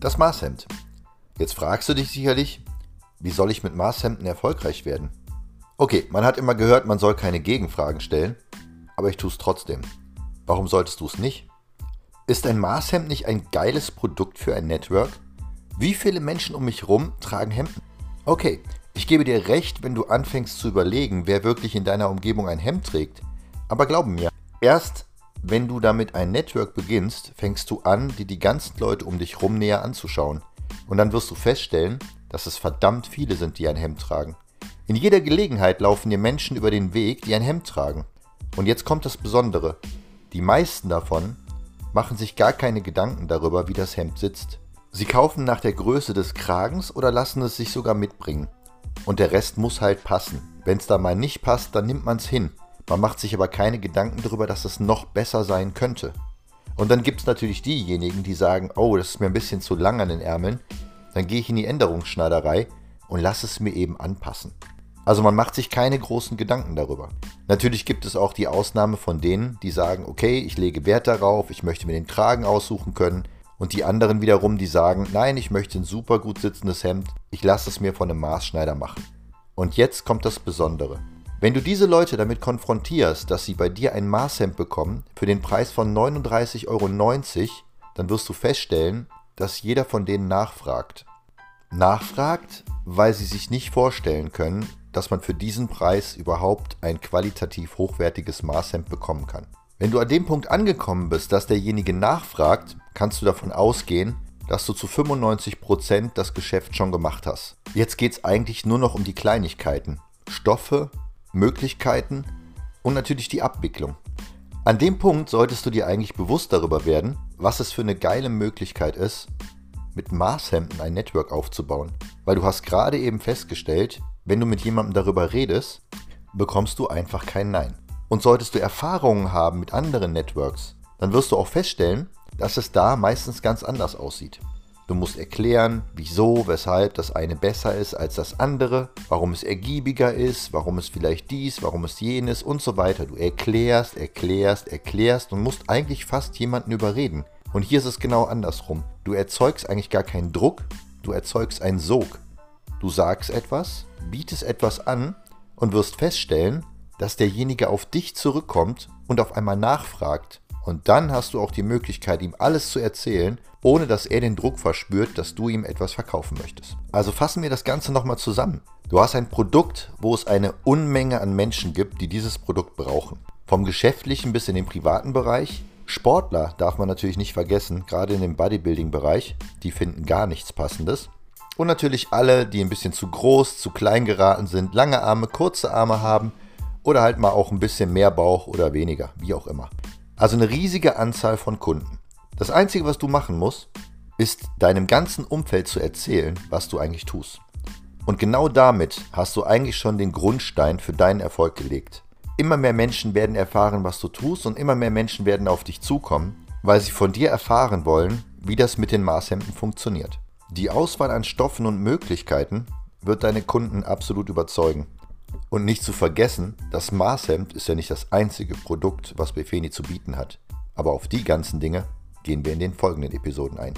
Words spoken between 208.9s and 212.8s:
den Maßhemden funktioniert. Die Auswahl an Stoffen und Möglichkeiten